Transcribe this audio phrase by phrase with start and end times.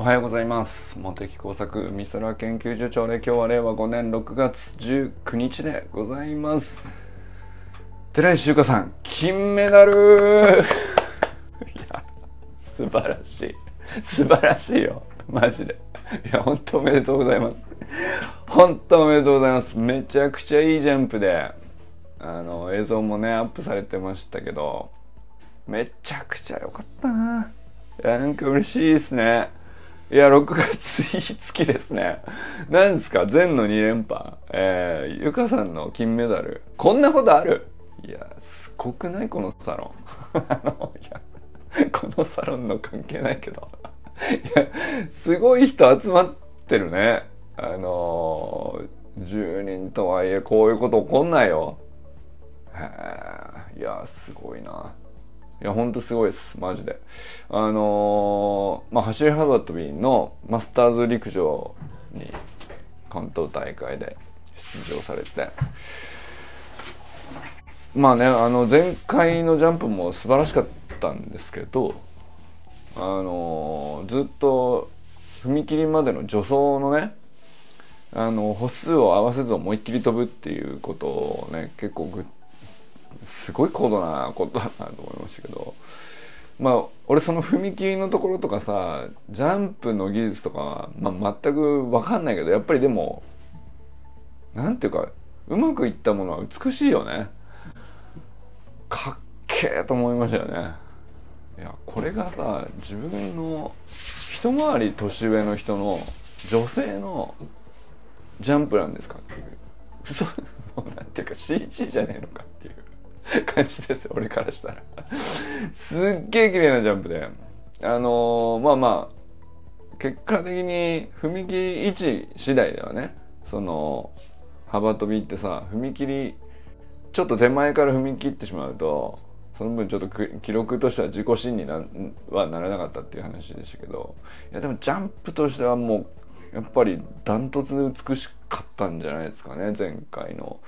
[0.00, 0.96] おはようございます。
[0.96, 6.78] 茂木工作美空研究所長で今日は令和5年6月19日でございます。
[8.12, 10.62] 寺井修香さん金メダル。
[11.74, 12.04] いや
[12.62, 13.54] 素晴らしい。
[14.04, 15.02] 素晴らしいよ。
[15.28, 15.80] マジで。
[16.26, 17.58] いや本当おめでとうございます。
[18.48, 19.76] 本当おめでとうございます。
[19.76, 21.50] めちゃくちゃいいジャンプで
[22.20, 24.92] あの映像もねアップされてましたけど
[25.66, 27.50] めちゃくちゃ良かったな。
[28.00, 29.57] いやなんか嬉しいですね。
[30.10, 32.22] いや、6月いい月ですね。
[32.70, 33.26] 何ですか？
[33.30, 34.36] 前の2連覇。
[34.50, 36.62] えー、ゆかさんの金メダル。
[36.78, 37.66] こんなことある？
[38.02, 39.28] いや、すごくない？
[39.28, 39.92] このサロ
[40.32, 40.38] ン。
[40.48, 41.20] あの、いや、
[41.92, 43.68] このサロンの関係ないけど。
[44.30, 44.66] いや、
[45.14, 46.34] すごい人集まっ
[46.66, 47.28] てるね。
[47.58, 51.76] あのー、10人とはいえこういうこと起こんないよ。
[52.74, 54.94] へえ、いや、すごいな。
[55.60, 56.56] いや、ほんとすごいです。
[56.58, 57.00] マジで。
[57.50, 61.74] あのー、まあ、走り幅跳びのマスターズ陸上
[62.12, 62.30] に
[63.10, 64.16] 関東大会で
[64.86, 65.50] 出場されて、
[67.94, 70.66] まあね、あの、前回のジャンプも素晴らしかっ
[71.00, 72.00] たんですけど、
[72.94, 74.90] あのー、ずっと
[75.42, 77.14] 踏切までの助走のね、
[78.12, 82.24] あの歩数を合わせず思いっきり飛ぶっていうことをね結構ぐ
[83.26, 85.74] すごい高度なことだなと思いましたけど。
[86.58, 93.22] まあ俺その踏切のところとかさジャンプの技術とか、まあ、全く分かんないけどやっぱりでも
[94.54, 95.08] なんていうか
[95.46, 97.28] うまくいったものは美しいよね。
[98.88, 100.72] かっけえと思いましたよね。
[101.58, 103.72] いやこれがさ自分の
[104.32, 106.00] 一回り年上の人の
[106.50, 107.34] 女性の
[108.40, 109.44] ジャンプなんですかっていう。
[110.10, 112.44] 嘘なんていうか CG じゃねえのか。
[113.46, 114.82] 感じですよ俺からしたら。
[115.72, 117.28] すっげえ綺麗なジャンプで。
[117.82, 123.16] あのー、まあまあ結果的に踏切位置次第ではね。
[123.46, 124.10] その
[124.66, 126.34] 幅跳びってさ踏切
[127.12, 129.18] ちょっと手前から踏み切ってしまうと
[129.56, 130.08] その分ちょっと
[130.40, 131.82] 記録としては自己審にな
[132.30, 134.14] はならなかったっていう話でしたけど。
[134.52, 136.06] いやでもジャンプとしてはも
[136.52, 140.60] うやっぱりダントツで美しかったんじゃないですかね前回の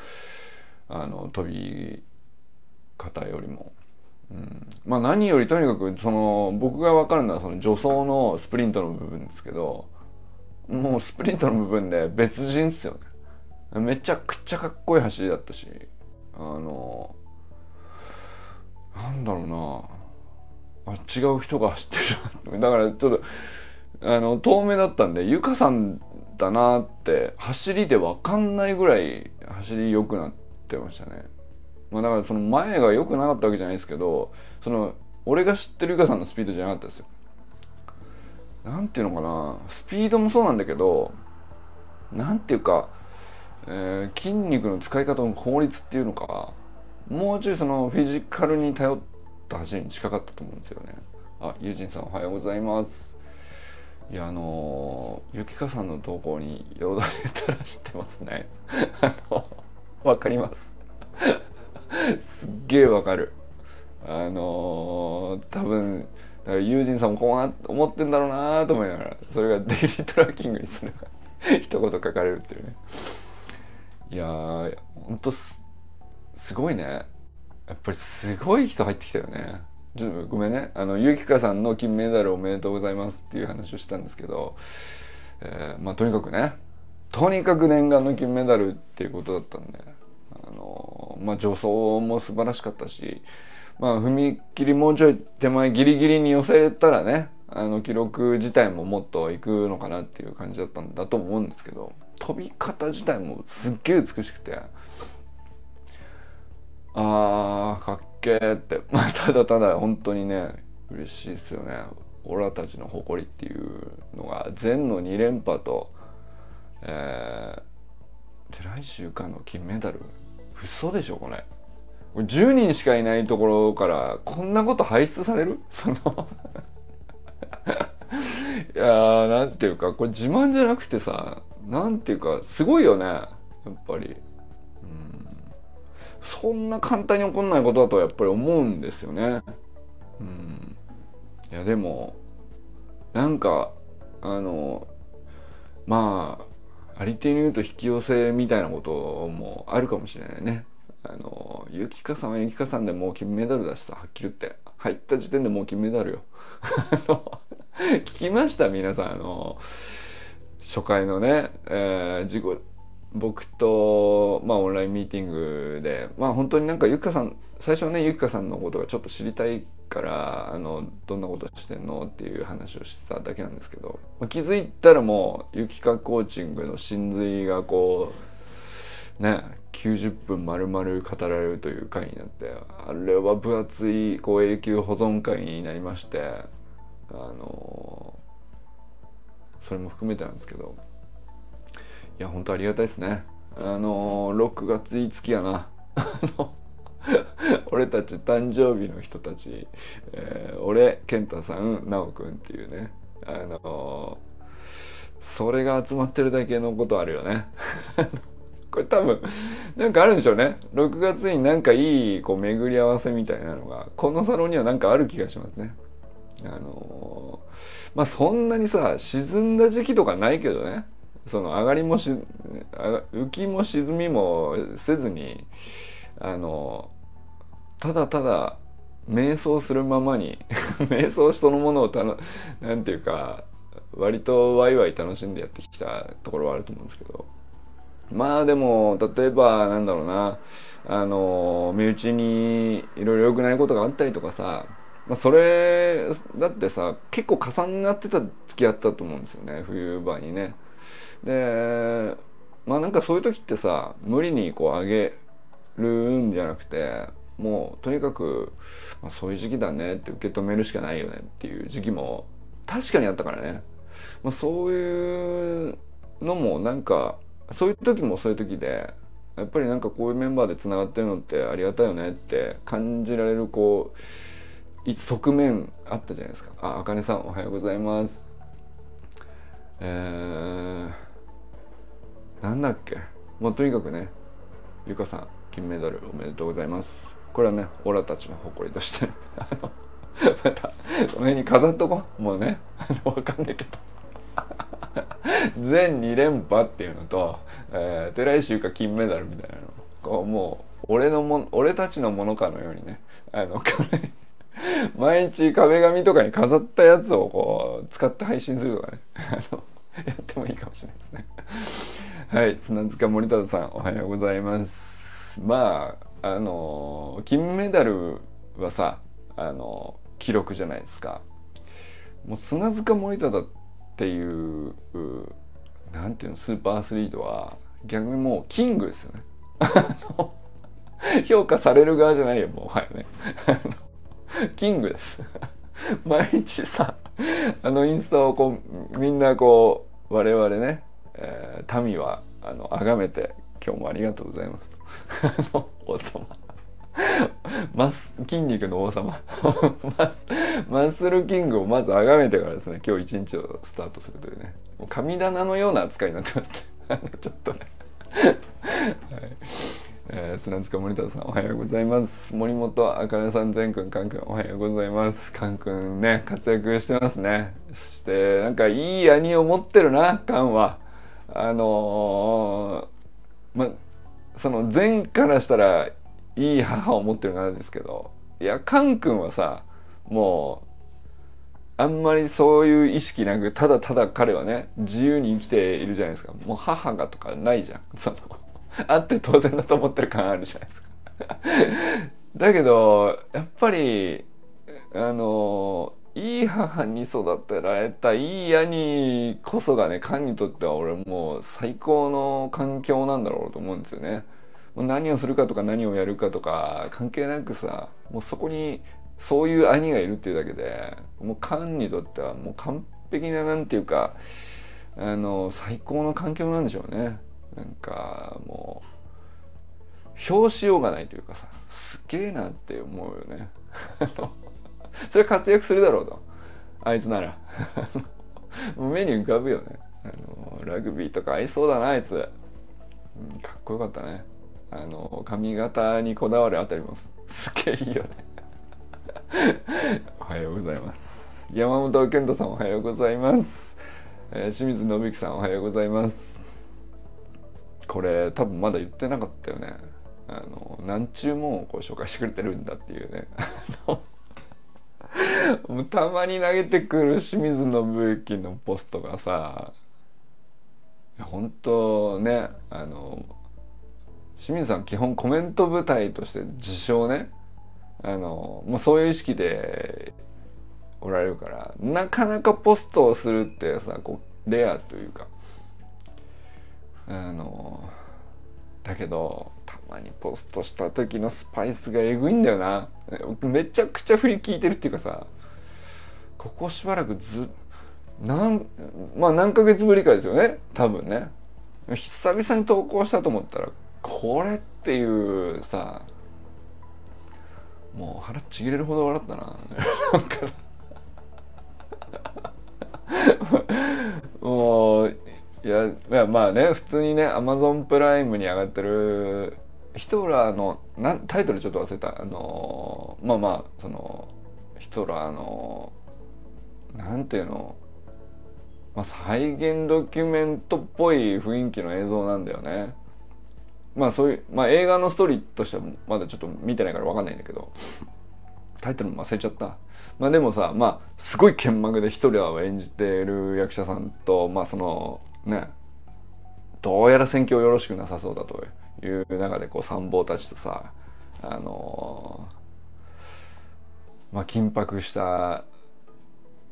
[0.89, 2.03] あの飛び
[3.01, 3.73] 方よりも。
[4.31, 9.89] うん、まあ何よりとにかくその僕が分かるのはその助走のスプリントの部分ですけど
[10.69, 12.95] もうスプリントの部分で別人っすよ
[13.73, 13.81] ね。
[13.81, 15.67] めちゃくちゃかっこいい走りだったし
[16.35, 17.15] あの
[18.95, 20.01] なんだろうな。
[20.87, 23.23] あ違う人が走ってるだからちょっと
[24.03, 26.01] あの遠目だったんでゆかさん
[26.39, 30.33] だなって走りで分かんないぐらい走り良くなっ
[30.69, 31.25] てましたね。
[31.91, 34.95] まあ、だからその前が良くなかったわけじゃないですけどその
[35.27, 37.07] 俺が知ってるゆかさんのスピードじゃなかったですよ。
[38.65, 41.13] なんていうのかなスピードもそうなんだけど
[42.13, 42.91] なんていうか、
[43.67, 46.53] えー、筋肉の使い方の効率っていうのか
[47.09, 48.99] もうちょいそのフィジカルに頼っ
[49.49, 50.95] た走りに近かったと思うんですよね。
[51.41, 53.17] あ、ユージンさんおはようございます。
[54.13, 57.13] いやあのー、ゆきかさんの投稿によだれ
[57.47, 58.49] たら知ってますね。
[59.01, 59.49] あの
[60.05, 60.77] わかります。
[62.21, 63.33] すっげえわかる。
[64.07, 66.07] あのー、多分
[66.45, 72.75] だからユージンさんもこうな思ってんだろうなと思いながらそれがデイリートラッキングにそれが一言書かれるっていうね。
[74.11, 75.61] いやーほんとす
[76.37, 76.83] すごいね。
[77.69, 79.63] やっぱりすごい人入ってきたよね。
[79.97, 80.71] ちょっとごめんね。
[80.75, 84.57] あのゆきかさんの金メダルおめでとうございますっていう話をしたんですけど、
[85.41, 86.55] えー、まあとにかくね
[87.13, 89.79] とにかく念願の金メダルっていうことだったんで
[90.51, 93.23] あのまあ、助走も素晴らしかったし、
[93.79, 104.61] まあ、踏切もうちょい手前ギリギリに寄せたらねあの記録自体ももっといくのかなっていう感じだったんだと思うんですけど飛び方自体もすっげえ美しくて
[106.95, 111.85] あーかっけーって、 まあ、ただただ本当にね嬉しいですよね。
[112.25, 115.91] オラたちの誇りっていうのが前の2連覇と、
[116.83, 120.01] えー、寺井修かの金メダル
[120.65, 121.45] 嘘でしょこれ。
[122.17, 125.61] 10人しかいないところからこんなこと排出される？
[125.71, 125.95] その
[128.75, 133.29] いやーなんていうかこれ自慢じゃなくてさなんていうかすごいよねや
[133.71, 134.17] っぱり。
[136.23, 139.43] そんな簡単に起こんないことだとやっぱり思うんですよね。
[140.21, 140.77] うん。
[141.51, 142.15] いやでも
[143.15, 143.71] なんか
[144.21, 144.87] あの
[145.87, 146.45] まあ
[147.01, 150.67] ありていに言うと引き寄せみたいなこともあるかもしれないね。
[151.03, 154.57] あの、ゆきかさんはゆきかさんでもう金メダルだしさ、はっきり言って。
[154.77, 156.21] 入った時点でもう金メダルよ。
[157.79, 158.69] 聞きました？
[158.69, 159.57] 皆さんあの
[160.59, 162.45] 初回のね、えー、自己
[163.13, 178.13] 僕と、まあ、オンラインミーティングでまあ本当になんかゆきかさん最初はねゆきかさんのことがちょっと知りたいからあのどんなことしてんのっていう話をしてただけなんですけど、まあ、気づいたらもうゆきかコーチングの真髄がこ
[179.19, 179.43] うね
[179.73, 182.53] 90分丸々語られるという回になって
[182.87, 186.21] あれは分厚いこう永久保存会になりまして
[187.11, 188.19] あの
[189.63, 190.77] それも含めてなんですけど
[192.21, 193.25] いや本当ありがたいですね。
[193.57, 195.71] あの6月5日やな。
[197.73, 199.67] 俺たち誕生日の人たち、
[200.13, 202.93] えー、俺健太さん奈くんっていうね。
[203.25, 204.19] あの
[205.19, 207.47] それが集まってるだけのことあるよね。
[208.71, 209.23] これ多分
[209.79, 210.59] なんかあるんでしょうね。
[210.75, 215.75] 6月になんかいいこう巡り合わせみたいなのがこのサロンにはなんかある気がしますね。
[216.45, 217.41] あの
[217.95, 220.85] まあそんなにさ沈んだ時期とかないけどね。
[221.31, 222.11] その上がりもし
[223.13, 225.47] 浮きも沈みもせずに
[226.19, 226.91] あの
[227.79, 228.57] ただただ
[229.09, 230.39] 瞑想するままに
[230.91, 232.19] 瞑想そのものをたの
[232.61, 233.45] なんていうか
[233.93, 237.25] 割とワイワイ楽しんでやってきたところはあると思うんですけど
[238.13, 240.39] まあでも例えばなんだろうな
[240.89, 244.67] あの身内にいろいろ良くないことがあったりとかさ、
[245.07, 250.57] まあ、それだってさ結構重なってた付き合ったと思うんですよね冬場にね。
[251.25, 252.15] で
[252.67, 255.15] まあなんかそういう時ってさ無理にこう上げ
[255.77, 257.09] るんじゃなくて
[257.39, 258.53] もうとにかく、
[259.03, 262.27] まあ、そういう時期だねって受け止めるしかないよねっていう時期も
[262.67, 263.63] 確かにあったからね、
[264.23, 265.79] まあ、そういう
[266.21, 267.17] のもなんか
[267.53, 268.93] そういう時もそういう時で
[269.37, 273.95] やっぱりなんかこういうメンバーでつながってるのってありがたいよねって感じられるこ
[274.87, 276.53] う側面あったじゃないですか。
[276.61, 278.25] ああかねさんおはようございます。
[279.79, 281.10] えー、
[282.43, 282.99] なんだっけ？
[283.39, 284.09] もうとにかくね
[284.87, 287.17] ゆかさん金メダルおめでとうございます。
[287.33, 289.09] これはねオラたちの誇りとして
[289.39, 289.71] あの
[290.45, 292.23] またこの辺に飾っとこう。
[292.23, 292.59] もうね
[293.05, 293.79] わかんないけど。
[295.71, 297.39] 全2連覇っていうのと、
[297.73, 299.63] えー、寺石ゆか金メダルみたいなの。
[300.03, 303.01] こうもう俺のも俺たちのものかのようにね
[303.33, 303.63] あの
[304.97, 309.63] 毎日壁紙とかに飾ったやつをこう使って配信するとかねあの
[310.07, 311.27] やってもいいかもしれないですね。
[312.33, 315.41] はい砂塚森田さんおはようございます。
[315.45, 318.19] まああの金メダル
[318.57, 319.01] はさ
[319.37, 321.23] あの記録じゃないですか。
[322.25, 323.47] もう砂塚森田だっ
[323.97, 324.75] ていう
[325.93, 329.23] なんていうのスーパーアスリートは逆にもうキングですよね。
[331.27, 333.07] 評価される側じゃないよもうはやね。
[334.55, 335.21] キングです。
[336.05, 336.95] 毎日さ
[337.61, 338.57] あのインスタをこ
[338.95, 340.85] うみんなこう我々ね、
[341.21, 343.35] えー、民はあの崇めて
[343.65, 344.79] 今日もありがとうございますと。
[345.55, 346.27] あの王様。
[347.75, 349.21] マス筋肉の王様。
[350.69, 354.55] マッスルキングをまず崇めてからですね今日一日をスタートするというね。
[354.79, 356.51] もう神棚のような扱いになってます。
[356.91, 357.61] ねちょっとね。
[358.13, 358.37] はい。
[360.13, 362.35] えー、砂塚森田さんおはようございます。
[362.35, 365.33] 森本あかねさん全くんかんくんおはようございます。
[365.33, 367.55] かんくんね活躍してますね。
[367.73, 370.79] そしてなんかいい兄を持ってるなかんは。
[371.35, 373.75] あのー、ま
[374.37, 375.89] その前からしたら
[376.37, 378.11] いい母を持ってるなんですけど
[378.41, 379.63] いやカン君はさ
[380.09, 380.71] もう
[381.81, 386.35] あんまりそういう意識なくただただ彼はね自由に生きているじゃないですか。
[386.45, 387.81] もう母がとかないじゃん。
[387.97, 388.17] その
[388.87, 390.89] あって当然だと思ってる感あるじゃないですか。
[392.37, 394.25] だけどやっぱり
[394.95, 404.25] あのいい母に育てられたいい兄こそがねカンにとっては俺もう最高の環境なんだろうと思うんですよね。
[404.75, 408.81] もう何をするかとか何をやるかとか関係なくさもうそこに
[409.19, 414.15] そういう兄がいるっていうだけでもうカンにとってはもう完璧ななんていうか
[414.97, 417.19] あの最高の環境なんでしょうね。
[417.57, 418.83] なんかも
[420.07, 423.49] う表しようがないというかさすげえなって思うよね。
[425.11, 426.21] それ活躍するだろうと。
[426.83, 427.39] あいつなら。
[428.77, 429.79] 目に浮かぶよね。
[430.05, 430.09] あ
[430.61, 432.19] のラグビーとか合いそうだなあいつ、う
[433.37, 434.25] ん、かっこよかったね。
[434.71, 436.95] あの髪型にこだわるあたりも
[437.29, 438.09] す げえいいよね。
[440.21, 441.47] おはようございます。
[441.53, 443.77] 山本健太さんおはようございます、
[444.31, 446.41] えー、清水信之さんおはようございます。
[447.87, 449.77] これ多分まだ言ってなかったよね。
[450.29, 453.27] あの何中もこう紹介してくれてるんだっていうね。
[455.69, 459.73] もうたまに投げてくる清水信之のポストがさ
[461.19, 463.25] 本当ねあの
[464.39, 467.31] 清水さん基本コメント舞台として自称ね
[468.03, 470.15] あのもうそういう意識で
[471.01, 475.27] おられるからなかなかポストをするってさこうレアというか
[477.07, 477.91] あの
[478.83, 482.89] だけどたまにポストした時のスパイスがえぐいんだよな。
[483.43, 485.27] めちゃくちゃ振り聞いてるっていうかさ
[486.39, 487.49] ここしばらくず
[488.23, 488.67] なん
[489.17, 490.59] まあ何ヶ月ぶりかですよね。
[490.75, 491.31] 多分ね。
[491.95, 493.69] 久々に投稿したと思ったら
[494.03, 496.03] これっていうさ
[497.95, 499.57] もう腹ちぎれるほど笑ったな。
[504.41, 505.17] もう
[505.63, 509.59] いやいやまあね普通にねアマゾンプライムに上がってる
[509.95, 514.29] ヒトラーのなタイトルちょっと忘れたあのまあまあその
[514.79, 515.93] ヒトラーの
[516.95, 517.77] なんていうの、
[518.95, 522.95] まあ、再現ドキュメントっぽい雰囲気の映像なんだよね。
[523.97, 527.73] まあそういう、まあ映画のストーリーとしてはまだちょっと見てないから分かんないんだけど、
[528.81, 529.77] タイトルも忘れちゃった。
[530.19, 535.71] まあでもさ、まあすごい剣幕でヒトラーを演じている役者さんと、まあそのね、
[536.83, 538.65] どうやら戦況よろしくなさそうだと
[539.05, 540.93] いう中でこう参謀たちとさ、
[541.43, 542.49] あの、
[544.33, 545.65] まあ緊迫した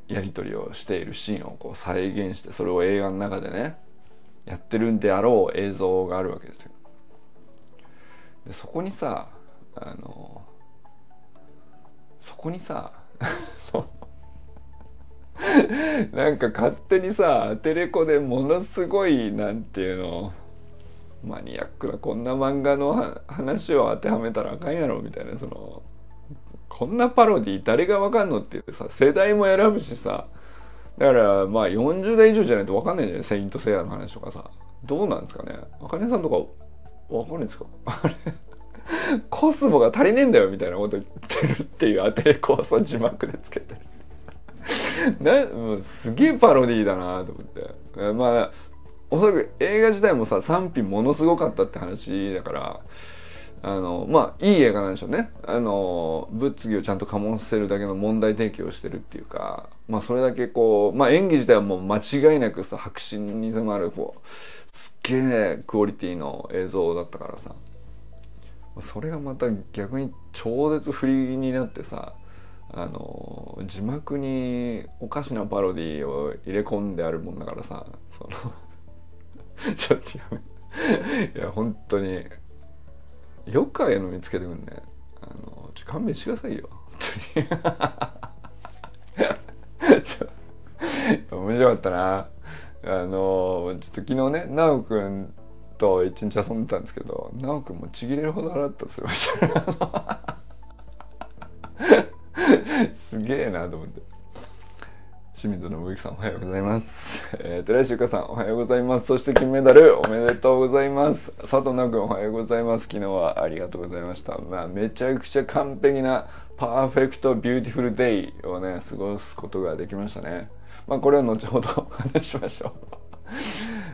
[0.09, 3.79] やり取りをしているシーンをこう再現してそれを映画の中でね
[4.47, 6.71] やってるんであろう映像があるわけですよ。
[8.47, 9.29] でそこにさ
[9.77, 10.43] あの
[12.21, 12.93] そこにさ
[16.13, 20.33] なんか勝手にさテレコでものすごいなんていうの
[21.25, 25.83] マニアックなこんな漫画の話を当てはめたらあかんやろみたいなその
[26.69, 30.27] こんなパロディ誰がわかんのって言ってさ世代も選ぶしさ。
[30.97, 33.23] だからまあ40代以上じゃないとわかんないじゃない？
[33.25, 34.51] セイント・セイヤの話とかさ。
[34.85, 35.57] どうなんですかね？
[35.81, 36.37] あかねさんとか
[37.15, 37.67] わかんないですか？
[37.87, 38.15] あれ
[39.31, 43.81] コスモが足りねえんだよみたいなこと言ってるっていうアテレコをさ字幕でつけてる。
[45.21, 48.13] なもうすげえパロディーだなと思って。
[48.13, 48.53] まあ
[49.11, 52.81] おそらく映画自体もさ賛否ものすごかったって話だから
[53.63, 55.31] あのまあいい映画なんでしょうね。
[55.45, 64.29] あの物議をちゃんと醸せるだけの問題提起をしてるっていうかまあそれだけこうまあ演技自体はもう間違いなくさ迫真に迫るこう
[64.71, 67.55] すっげえクオリティの映像だったからさ
[68.81, 72.13] それがまた逆に超絶振りになってさ
[72.71, 78.29] あの字幕におかしなパロディを入れ込んであるもんだからさそ
[79.67, 82.25] の ちょっとやめいや本当に
[83.47, 84.83] よくああいうの見つけてくんね。
[85.23, 86.69] あのちょ勘弁してくださいよ。
[86.71, 87.49] 本
[89.89, 90.03] 当に。
[90.05, 92.29] ちょ面白かったな。
[92.85, 95.35] あのちょっと昨日ね奈くん
[95.79, 99.29] と一日遊んでたんですけど奈くんもちぎれるほど笑ったってまし
[99.79, 100.39] た
[102.95, 104.01] すげえなと思って
[105.39, 107.23] 清水信之さんおはようございます。
[107.39, 109.07] えー、寺石ゆかさんおはようございます。
[109.07, 111.31] そして金メダルおめでとうございます。
[111.43, 112.89] 佐藤直君おはようございます。
[112.89, 114.37] 昨日はありがとうございました。
[114.39, 120.49] まあめちゃくちゃ完璧な perfect beautiful day をね、過ごすことができましたね。
[120.89, 122.73] まあこれは後ほど話しましょう。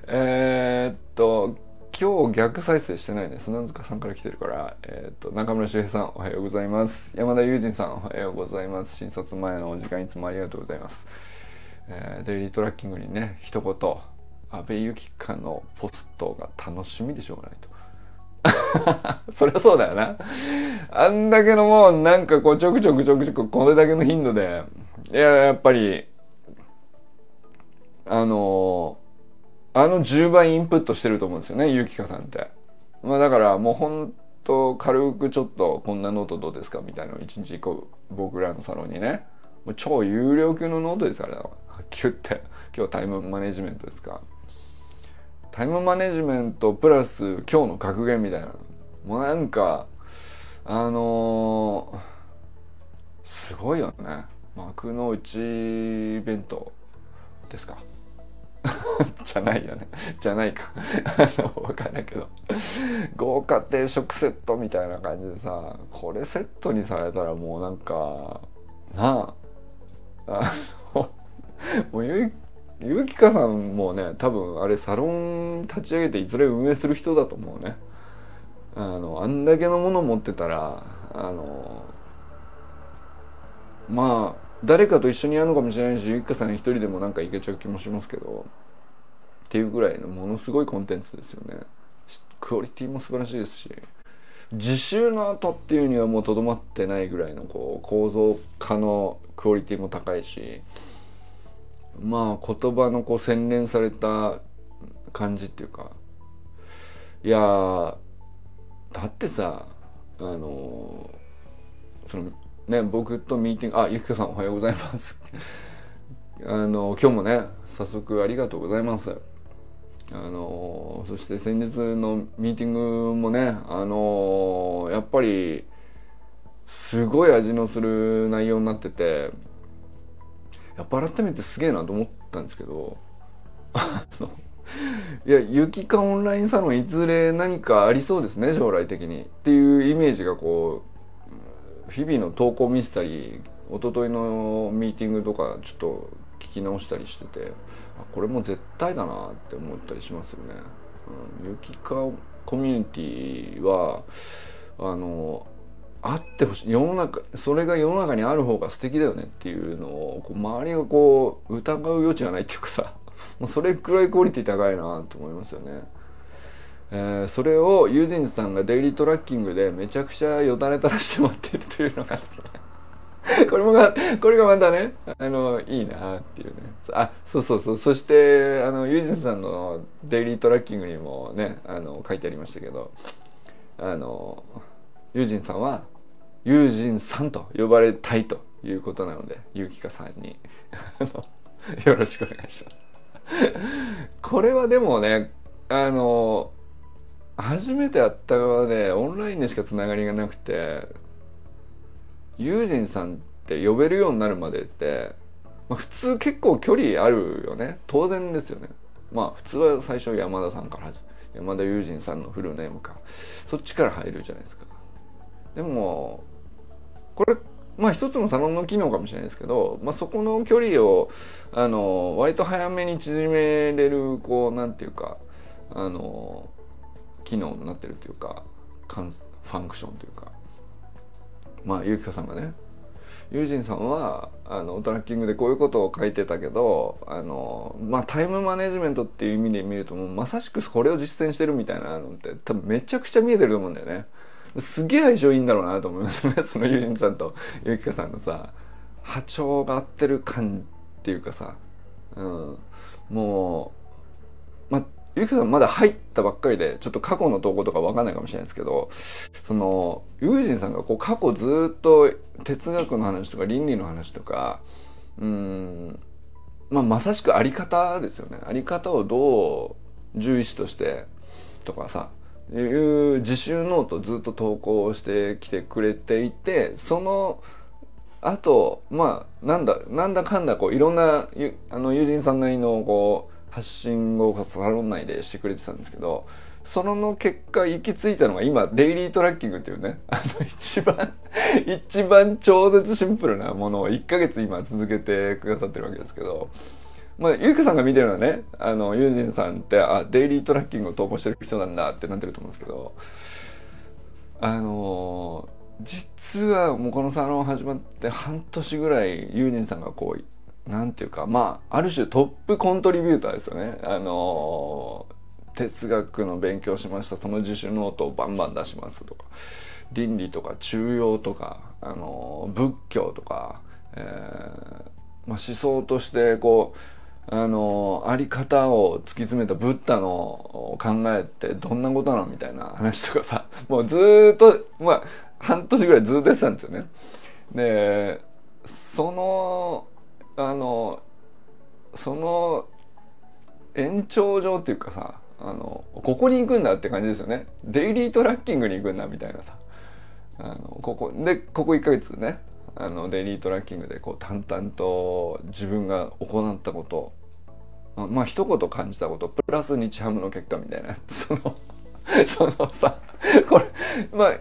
[0.07, 1.59] えっと、
[1.99, 3.39] 今日逆再生してないね。
[3.39, 7.17] 砂塚さんから来てるから、えっ、と、中村修平さんおはようございます。
[7.17, 8.97] 山田友人さんおはようございます。
[8.97, 11.07] 診察前のお時間いつもありがとうございます。
[11.89, 13.97] えー、デイリートラッキングにね一言
[14.51, 17.57] 安倍由紀香のポストが楽しみでしょうがない
[19.27, 20.17] と そりゃそうだよな
[20.91, 24.63] あんだけのもうなんかこうちょくちょくちょくちょくこれだけの頻度で
[25.11, 26.07] いややっぱり
[28.07, 28.99] あの
[29.77, 32.49] あの10倍インプットしてると思うんですよねゆきかさんって。
[33.03, 34.15] まあだからもうほん
[34.45, 39.27] と軽くちょっとこんなノートどうですかみたいなのを一日こう僕らのサロンにね。
[39.65, 41.51] もう超有料級のノートですからは
[41.83, 42.43] っきり言って。
[42.77, 44.21] 今日タイムマネジメントですか。
[45.51, 48.49] タイムマネジメントプラス今日の格言みたいな。
[49.07, 49.87] もうなんか
[50.65, 54.25] あのー、すごいよね。
[54.55, 55.39] 幕の内
[56.25, 56.71] 弁当
[57.49, 57.79] ですか。
[59.25, 59.89] じゃないよね。
[60.21, 60.73] じゃないか。
[61.05, 62.29] あの分かんないけど。
[63.17, 68.41] 豪華定食セットみたいな感じでさこれセットにされたらもうなんか
[68.95, 69.35] なあ。
[70.27, 70.53] あ
[70.95, 71.11] の
[71.93, 72.33] もうゆ
[72.81, 77.77] ゆきかさんもね多分あれサロン立ち上げていずれ運営する人だと思うね。
[78.77, 81.85] あのあんだけのもの持ってたらあの
[83.89, 88.47] まあ誰かと一緒にやるのかもしれないしゆきかさん一人でもなんかいけちゃう気もしますけど
[89.47, 91.61] っていうぐらいのものすごいコンテンツですよね。
[92.41, 93.71] クオリティも素晴らしいですし
[94.53, 100.61] 自習の後っていうにはもうとどまってないぐらいのこう構造化のクオリティも高いし
[101.99, 104.41] まあ言葉のこう洗練された
[105.13, 105.91] 感じっていうか
[107.23, 107.97] いや
[108.93, 109.67] だってさ
[110.19, 111.11] あの
[112.09, 112.31] その
[112.69, 115.21] ね僕とミーティングあゆきかさんおはようございます。
[116.47, 119.17] あの今日もね早速ありがとうございます。
[120.13, 122.81] あのそして先日のミーティング
[123.15, 125.65] もねあのやっぱり
[126.67, 129.31] すごい味のする内容になってて
[130.77, 132.97] やっぱ改めてすげえなと思ったんですけど
[133.73, 134.31] あの
[135.27, 139.23] いやゆきかオンラインサロンいずれ何かありそうですね将来的に。
[139.23, 140.94] っていうイメージがこう
[141.95, 146.11] 日々の投稿見せたり一昨日のミーティングとかちょっと
[146.41, 147.53] 聞き直したりしてて
[148.13, 150.55] これも絶対だなって思ったりしますよね。
[151.43, 152.07] うん、ゆきか
[152.45, 154.03] コミュニティは
[154.79, 155.47] あの
[156.03, 162.95] あってほしい世の中それが世の中にある方が素敵だよねっていうのをこう周りがこう疑う余地がないっていうかさ
[163.39, 165.83] もうそれくらいクオリティ高いなと思いますよね。
[166.91, 172.45] えー、それをユージンさんがデイリートラッキングでめちゃくちゃよだれ垂らして待っているというのがですね
[173.51, 176.55] これもが、これがまたね、あの、いいなっていうね。
[176.93, 177.79] あ、そうそうそう。
[177.79, 182.93] そして、あの、ユージンさんのデイリートラッキングにもね、あの、書いてありましたけど、
[183.79, 184.45] あの、
[185.15, 185.85] ユージンさんは、
[186.45, 190.37] ユージンさんと呼ばれたいということなので、ゆきかさんに、
[191.87, 192.77] よろしくお願いします。
[194.21, 195.33] これはでもね、
[195.71, 196.53] あの、
[197.37, 200.87] 初めて会った側でオンラインでしかつながりがなくて
[202.39, 205.15] ユージンさんって呼べるようになるまでって、
[205.69, 207.79] まあ、普通結構距離あるよね。
[207.87, 208.69] 当然ですよね。
[209.13, 210.93] まあ普通は最初山田さんから
[211.35, 212.97] 山田ユージンさんのフルネームか。
[213.47, 214.65] そっちから入るじゃないですか。
[215.55, 216.25] でも
[217.15, 217.37] これ
[217.77, 221.11] まあ一つのサロンの機能かもしれないですけど、まあ、そこの距離を
[221.53, 225.19] あの割と早めに縮めれるこうなんていうか
[225.71, 226.49] あの
[227.25, 228.43] 機能になってるというか
[228.87, 230.31] ファンクションというか
[231.65, 232.53] まあゆきかさんがね
[233.33, 244.07] ユージンさんはあのトラッキングでこういうことを書いてたけどあの、まあ、タイムマネジメントっていう意味で見るともうまさしくこれを実践してるみたいなのって多分めちゃくちゃ見えてると思うんだよね。
[244.59, 247.35] すげえ相性いいんだろうなと思いますね そのユージンさんと
[247.65, 248.53] ゆきかさんのさ
[249.03, 250.65] 波長が合ってる感
[251.01, 251.57] っていうかさ、
[252.15, 252.59] うん、
[253.11, 253.84] もう
[255.17, 258.91] ゆきさんまだ入ったばっかりで、ちょっと過去の投稿とかわかんないかもしれないですけど、
[259.47, 262.11] その、ユージンさんがこう過去ずっと
[262.43, 264.61] 哲学の話とか倫理の話とか、
[265.19, 266.01] うん、
[266.71, 268.41] まあまさしくあり方ですよね。
[268.45, 269.77] あり方をど
[270.15, 271.07] う自由意志として
[271.65, 272.11] とかさ、
[272.53, 277.43] いう自習ノートずっと投稿してきてくれていて、その
[278.21, 281.29] あと、まあ、なんだ、なんだかんだこういろんな、
[281.69, 286.27] あの友人さんなりのこう、発信をサロン内でしてくれてたんですけど
[286.65, 291.13] そのの結果行き着いたのが今 daily tracking っていうねあの一番
[291.67, 296.51] 一番超絶シンプルなものを1ヶ月今続けてくださってるわけですけど
[297.17, 302.97] まあ、ゆうかさんが見てるのはね、あの、ユージンさんって、あ、 daily tracking を投稿してる人なんだってなってると思うんですけど、
[304.41, 305.49] あの
[305.81, 310.25] 実はもうこのサロン始まって半年ぐらいユージンさんがこう
[310.67, 313.79] なんていうかまあある種 top contributor ですよね。
[313.83, 315.07] あの
[315.55, 319.25] 哲学の勉強しましたその自主ノートをバンバン出しますとか
[319.93, 323.61] 倫理とか中庸とか、あの仏教とか、
[323.95, 324.03] えー
[325.27, 335.03] まあ、思想としてこうあのあり方を突き詰めたブッダの考えってどんなことなのみたいな話とかさ もうずっとまあ
[335.39, 336.87] 半年ぐらいずっとやってたんですよね。
[337.55, 338.21] で
[338.67, 339.87] その
[340.37, 341.03] あの
[341.97, 342.67] その
[343.75, 347.47] 延長上っていうかさあのここに行くんだって感じですよね。
[347.65, 349.57] デイリートラッキングに行くんだみたいなさ。
[350.39, 352.41] あのここでここ1ヶ月ね
[352.75, 357.13] あのデイリートラッキングでこう淡々と自分が行ったこと
[358.09, 360.97] まあ一言感じたことプラス日ハムの結果みたいな。
[361.09, 361.57] その
[362.27, 362.99] そのさ
[363.49, 363.67] これ
[364.13, 364.35] まあ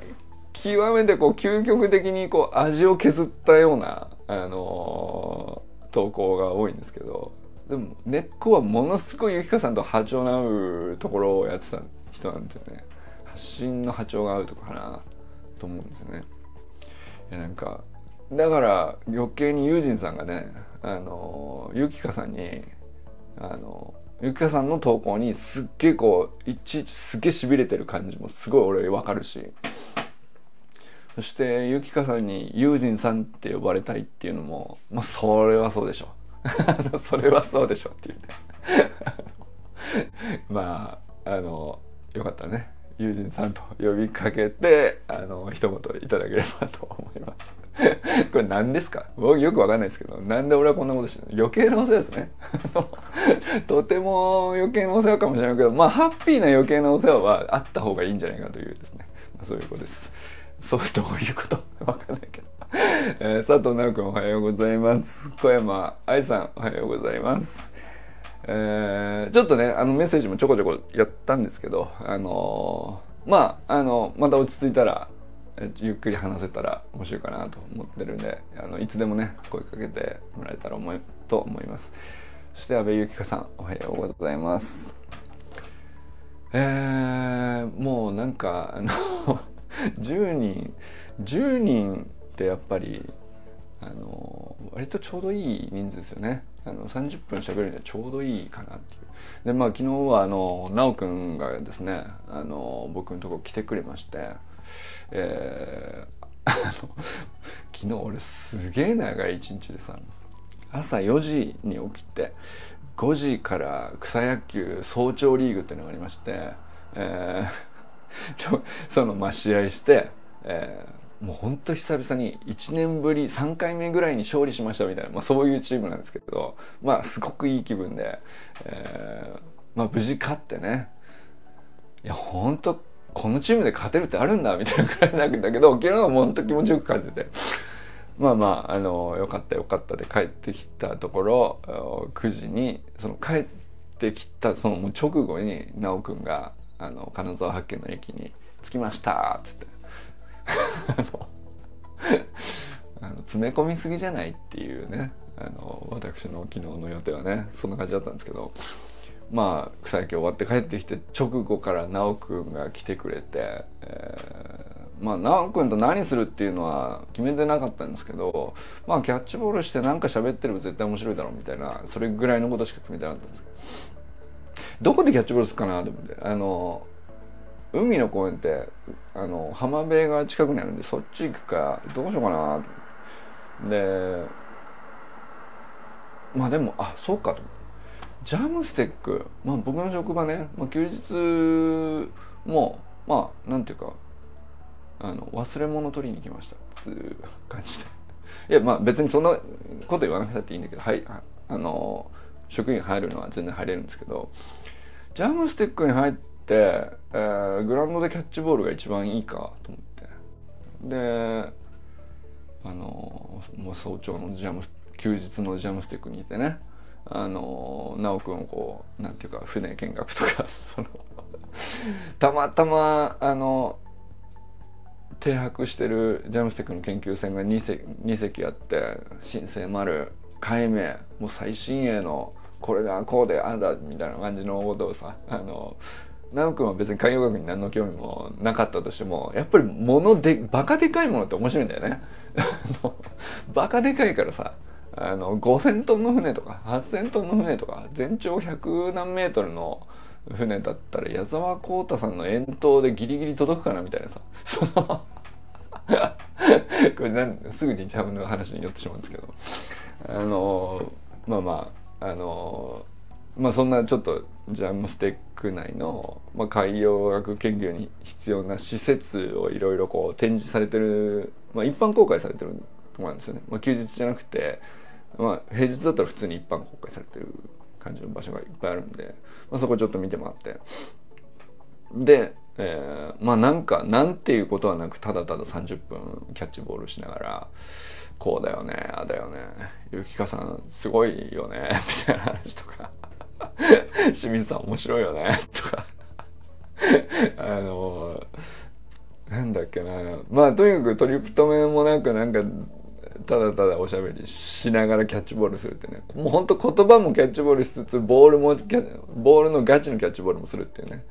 [0.54, 7.32] 極めてこう究極的にこう味を削ったようなあのー投稿が多いんですけど
[7.70, 12.84] でも根っこはものすごいゆきかさんと波長の合うところをやってた人なんですよね。
[13.24, 15.00] 発信の波長が合うとかかな
[15.58, 16.24] と思うんですよね。
[17.32, 17.84] いやなんか
[18.32, 20.52] だから余計にユージンさんがね
[20.82, 22.64] あのゆきかさんに
[23.38, 29.52] あのゆきかさんの投稿にすっげえこういちいちすっげえしびれてる感じもすごい俺わかるし
[31.16, 36.08] そしてゆきかさんにユージンさんって呼ばれたいっていうのもまあそれはそうでしょ
[37.00, 38.22] それはそうでしょっていうね。
[40.50, 41.80] まああの
[42.14, 42.72] よかったね。
[43.00, 47.58] 友人さんと呼びかけてあの一言いただければと思います。
[48.32, 49.08] これ何ですか？
[49.18, 51.44] 僕よくわかんないですけどなんで俺はこんなことしてるの？
[51.46, 52.32] 余計なお世話ですね。
[53.68, 59.06] とても余計なお世話かもしれないけどまあハッピーな余計なお世話はあった方がいいんじゃないかというですね、
[59.38, 60.12] まあ、そういうことです。
[60.64, 62.48] そうどういうことわかんないけど、
[63.20, 65.30] えー、佐藤直君おはようございます。
[65.32, 67.74] 小山愛さんおはようございます。
[68.46, 75.10] えー、ちょっとねあのメッセージもちょこちょこやったんですけどあのー、まああのまた落ち着いたら
[75.78, 81.92] ゆっくり話せたら面白いかなと思ってるんであのいつでもね声かけてもらえたら思いと思います。
[82.56, 84.96] そして阿部由紀香さんおはようございます。
[86.54, 89.40] えー、もうなんかあの
[90.00, 90.74] 10人
[91.22, 93.10] 10人ってやっぱり
[93.82, 96.44] あの割とちょうどいい人数ですよね。
[96.66, 99.46] あの30分喋るにはちょうどいいかなっていう。
[99.46, 104.30] でまあ昨日はあの奈くんがですねあの僕のとこ来てくれまして
[105.12, 106.52] えー、
[107.74, 110.00] 昨日俺すげえ長い一日でさ
[110.72, 112.34] 朝4時に起きて
[112.98, 116.54] 5時から草野球早朝リーグっていうのがありまして、
[116.96, 117.73] えー、
[118.90, 120.12] そのまあ試合して、
[120.44, 128.20] えーもうほんと久々に1年ぶり3回目ぐらいに勝利しましたみたいな、まあ、そういうチームなんですけどまあすごくいい気分で、
[128.66, 129.40] えー、
[129.74, 130.90] まあ無事勝ってね
[132.04, 137.30] いやほんとこのチームで勝てるってあるんだみたいなくらいなんだけど昨日はほんと気持ちよく勝ってて
[138.18, 141.60] まあまああのよかったよかったで帰ってきたところ
[142.16, 143.46] 9時にその帰っ
[143.98, 146.52] てきたその直後に奈くんが
[146.84, 149.68] あの金沢発見の駅に着きましたっつって。
[153.00, 155.14] あの詰め込みすぎじゃないっていうね。
[155.38, 158.52] あの私の昨日の予定はねそんな感じだったんですけど。
[159.32, 168.54] まあ草野球終わって帰ってきて直後から奈くんが来てくれて、えー、まあ奈くんと何するっていうのは決めてなかったんですけど
[168.86, 173.50] まあキャッチボールして何か喋ってれば絶対面白いだろうみたいなそれぐらいのことしか決めてなかったんですど。
[174.82, 176.18] どこでキャッチボールするかなと思って。
[176.22, 176.86] あの
[177.74, 178.70] 海の公園って
[179.16, 182.64] あの浜辺が近くにあるんでそっち行くかどうしようかな
[183.64, 184.24] とで
[186.36, 187.64] まあでもあそうかと思って。
[188.26, 192.10] ジャムステックまあ僕の職場ね、まあ、休日
[192.46, 193.94] もまあなんていうか
[195.00, 196.56] あの忘れ物取りに来ました。
[196.56, 197.16] っていう
[197.50, 197.86] 感じで。
[198.50, 199.40] いやまあ別にそんなこ
[199.88, 201.04] と言わなくたっていいんだけどはい
[201.48, 202.10] あの
[202.50, 204.32] 職員入るのは全然入れるんですけど
[205.14, 209.84] ジャムステックに入って、えー、グラウンドでキャッチボールが一番いいかと思って。
[210.84, 211.54] で
[212.66, 214.62] あのもう早朝のジャム
[214.98, 216.60] 休日のジャムステックにいてね
[217.06, 220.88] あの直くんをこうなんていうか船見学とか その
[222.20, 223.78] たまたまあの
[225.20, 230.82] 停泊してるジャムステックの研究船が 2, 隻2隻あって「新生丸海明
[231.20, 235.78] もう最新鋭のこれがこうでああだ」みたいな感じのことをさあの
[236.34, 242.02] 奈くんは別に海洋学に何の興味もなかったとしてもやっぱり物でバカでかいものって面白いんだよね。
[243.54, 244.54] バカでかいからさ
[244.98, 249.88] あの5,000トンの船とか8,000トンの船とか全長100何メートルの
[250.36, 255.02] 船だったら矢沢浩太さんの遠投でギリギリ届くかなみたいなさその
[256.98, 259.34] これなんすぐにジャムの話に寄ってしまうんですけど。
[260.06, 260.92] あの
[261.28, 262.86] まあまああの
[263.38, 272.62] まあそんなちょっとジャムステック内の、まあ、海洋学研究に必要な施設をいろいろこう展示されてる、まあ、一般公開されてる
[272.94, 274.60] とこなんですよね、まあ、休日じゃなくて、
[275.18, 277.34] まあ、平日だったら普通に一般公開されてる
[277.80, 279.16] 感じの場所がいっぱいあるんで、
[279.50, 280.60] まあ、そこちょっと見てもらって。
[281.94, 287.48] で、えー、まあなんかなんていうことはなくただただ30分キャッチボールしながら
[288.20, 289.40] こうだよねあだよね
[289.92, 291.70] ゆきかさんすごいよね
[292.06, 292.92] みたいな話とか
[294.14, 295.86] 清水さん面白いよねとか。
[297.38, 298.22] あの
[299.30, 299.92] なんだっけな
[300.30, 302.44] まあとにかくトリプトメンもなんかなんか
[303.26, 306.02] ただただおしゃべりしながらキャッチボールするってね。
[306.16, 308.56] もうほんと言葉もキャッチボールしつつボールも
[309.16, 311.06] ボールのガチのキャッチボールもするっていうね。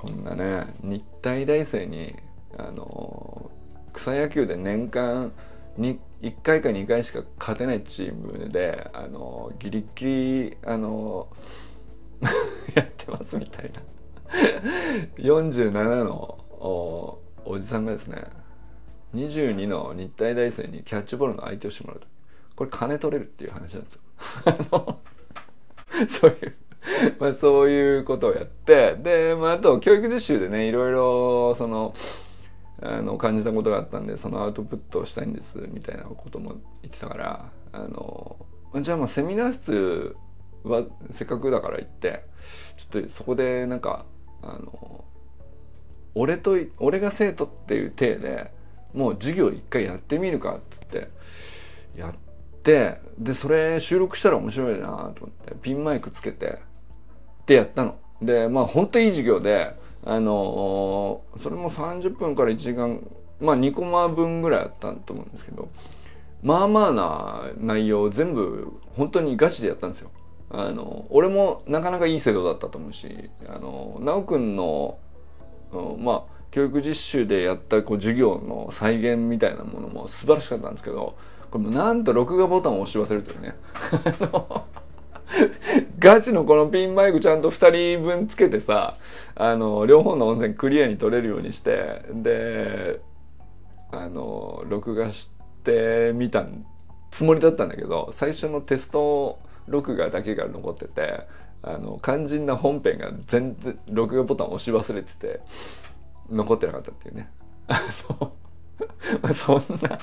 [0.00, 2.16] こんなね日体大生に
[2.56, 3.50] あの
[3.92, 5.30] 草野球で年間
[5.76, 11.28] に1回か2回しか勝てないチームであのギリギリあの
[12.74, 13.82] やってますみたいな
[15.18, 18.24] 47のおおじさんがですね
[19.14, 22.06] 22の日体大生にキャッチボールの相手をしてもらうと
[22.56, 24.00] これ金取れるっていう話なんですよ。
[26.08, 26.56] そういう
[27.18, 31.94] まあそういうことをやってで、まあ、あと教育実習でねいろいろその
[32.82, 38.36] あの感じたことがあったんでそのアウトプットをしたいんですみたいなことも言ってたからあの
[38.80, 40.16] じゃあまあセミナー室
[40.64, 42.24] はせっかくだから行って
[42.76, 44.06] ちょっとそこでなんか
[44.42, 45.04] あの
[46.14, 48.52] 俺と俺が生徒っていう体で
[48.94, 51.08] もう授業一回やってみるかっつって
[51.96, 52.14] やっ
[52.62, 55.12] てでそれ収録したら面白いなと思っ
[55.46, 56.58] てピンマイクつけて
[57.50, 57.98] でやったの。
[58.22, 63.00] でまあほんといい授業であのー、それも30分から1時間
[63.40, 65.68] まあ2コマ分ぐらいあったと思うんですけど
[66.42, 70.10] まあまあな内容を全部本当にガチでやったんですよ。
[70.52, 74.98] あの俺もなかなかいい制度だったと思うしあの直くんの、
[75.98, 81.16] まあ教育実習でやったこう授業の再現みたいなものも素晴らしかったんですけど
[81.52, 83.54] これもなんと録画ボタンを押し忘れるというね
[85.98, 88.96] ガチのこのピンマイクちゃんと2人分つけてさ
[89.34, 93.00] あの両方の音声クリアに取れるようにしてで
[93.92, 95.30] あの録画し
[95.64, 96.46] てみた
[97.10, 101.26] つもりだったんだけど最初のテスト録画だけが残ってて
[101.62, 105.40] あの肝心な本編が全然録画ボタン押し忘れてて
[106.30, 107.30] 残ってなかったっていうね。
[107.68, 107.80] あ
[108.20, 108.32] の
[109.34, 109.98] そんな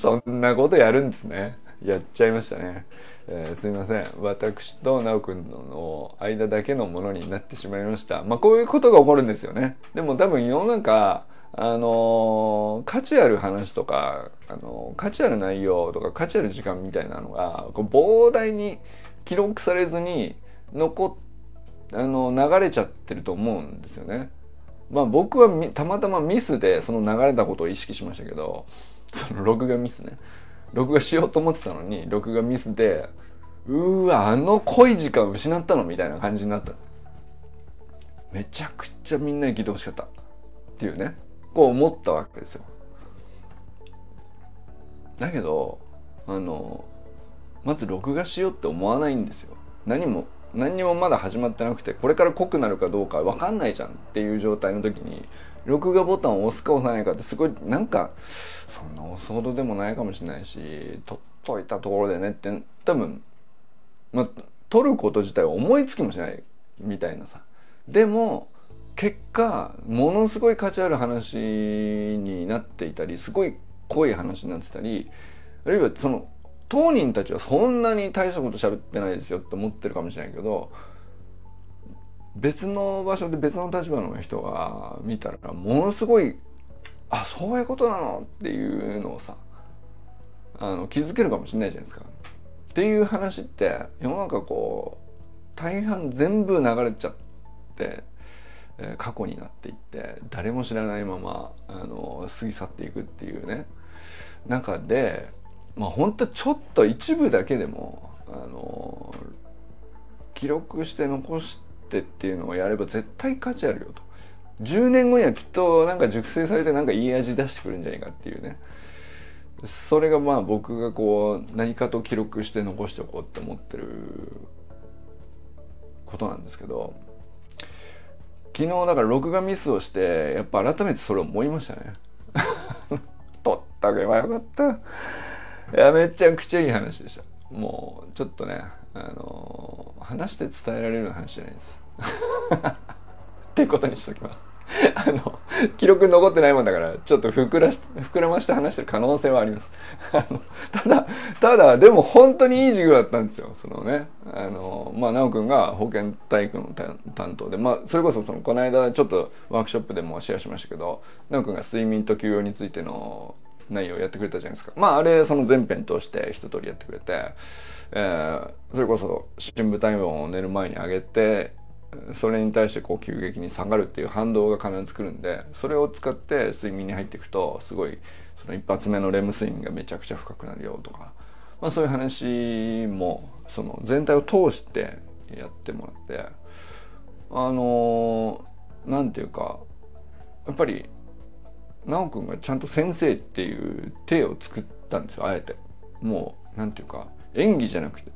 [0.00, 1.58] そんなことやるんですね。
[1.84, 2.86] やっちゃいましたね。
[3.30, 18.78] えー、すいません私と奈くんの間だけのものになってしまいましたまあこういうことが起こるんですよねでも多分世の中あの、価値ある話とか、あの、価値ある内容とか価値ある時間みたいなのがこう膨大に
[19.24, 20.36] 記録されずに
[20.72, 21.18] 残
[21.92, 24.30] あの流れちゃってると思うんですよね。
[24.90, 28.64] まあ僕はたまたまミスでその流れたことを意識しましたけど
[29.12, 30.18] その録画ミスね
[30.72, 33.08] 録画しようと思ってたのに録画ミスで
[33.66, 36.72] うわあの濃い時間失ったのみたいな感じになった。
[38.32, 40.04] めちゃくちゃみんなに聞いてほしかった。
[40.04, 40.06] っ
[40.78, 41.16] ていうね。
[41.54, 42.62] こう思ったわけですよ。
[45.18, 45.78] だけど
[46.26, 46.84] あの
[47.64, 49.56] まず録画しようって思わないんですよ。
[49.86, 55.28] 何も何にもまだ始まってなくてこれから濃くなるかどうか分かんないじゃんっていう状態の時に
[55.68, 58.10] 録画ボタンを押すか押さないかってすごいなんか
[58.68, 63.22] そんな押すほどでもないかもしれないし取っといたところでねって多分
[64.12, 64.28] まあ
[64.70, 66.42] 取ること自体は思いつきもしない
[66.80, 67.42] みたいなさ。
[67.86, 68.48] でも
[68.96, 73.54] 結果ものすごい価値ある話になっていたりすごい
[73.88, 75.10] 濃い話になってたり
[75.64, 76.28] あるいはその
[76.68, 80.70] 当人たちはそんなに大したこと喋ってないですよって思ってるかもしれないけど
[82.40, 86.36] 別の場所で別の立場の人が見たらものすごい
[87.10, 89.36] あそういうことなのっていうのをさ
[90.58, 92.04] あの気づけるかもしれないじゃないですか。
[92.04, 97.14] っていう話って世の中こう大半全部流れちゃっ
[97.74, 98.04] て、
[98.78, 103.66] え、過去になっていって誰も知らないままあの過ぎ去っていくっていうね
[104.46, 105.30] 中で
[105.74, 109.14] まあ本当ちょっと一部だけでもあの
[110.34, 114.02] 記録して残してっていうのをやれば絶対価値あるよと。
[114.62, 118.58] 10年後にはきっとなんか熟成されてなんかいい味出してくるんじゃないかっていうね。
[119.64, 123.88] それがまあ僕がこう何かと記録して残しておこうって思ってる
[126.06, 126.94] ことなんですけど
[128.56, 131.92] 昨日だから録画ミスをしてやっぱ改めてそれを思いましたね。
[133.44, 134.70] 撮ったけばよかった。
[135.76, 137.24] いやめちゃくちゃいい話でした。
[137.50, 139.57] もうちょっとねあの
[140.08, 141.80] 話して伝えられる話じゃないです。
[142.00, 142.74] っ
[143.54, 144.48] てことにしときます。
[144.94, 145.38] あの
[145.76, 149.70] 記録残ってないもんだからちょっと膨らし膨らまして話してる可能性はあります。
[150.12, 150.40] あの
[150.72, 151.06] ただ
[151.40, 153.50] ただでも本当にいい授業だったんですよ。
[153.54, 156.70] そのねあのまあ奈くんが保健体育の
[157.14, 163.34] 担当でまあそれこそそのこの間ちょっとワークショップでもシェアしましたけど奈くんが睡眠と休養についての
[163.70, 164.72] 内容をやってくれたじゃないですか。
[164.76, 167.32] まああれその全編通して一通りやってくれて、
[167.92, 171.54] えー、それこそ深部体温を寝る前に上げて
[172.14, 177.98] それに対してこう急激に下がるっていう反動が必ずくるんでそれを使って睡眠に入っていくとすごい
[178.36, 181.12] その一発目のレム睡眠がめちゃくちゃ深くなるよとか、
[181.60, 184.98] まあ、そういう話もその全体を通して
[185.34, 186.32] やってもらって
[187.30, 188.44] あの
[188.86, 189.60] 何て言うか
[190.46, 190.88] やっぱり
[191.86, 195.56] 修くんがちゃんと先生っていう体を作ったんですよあえて。
[196.00, 198.10] もうなんていうか演技じゃなくて。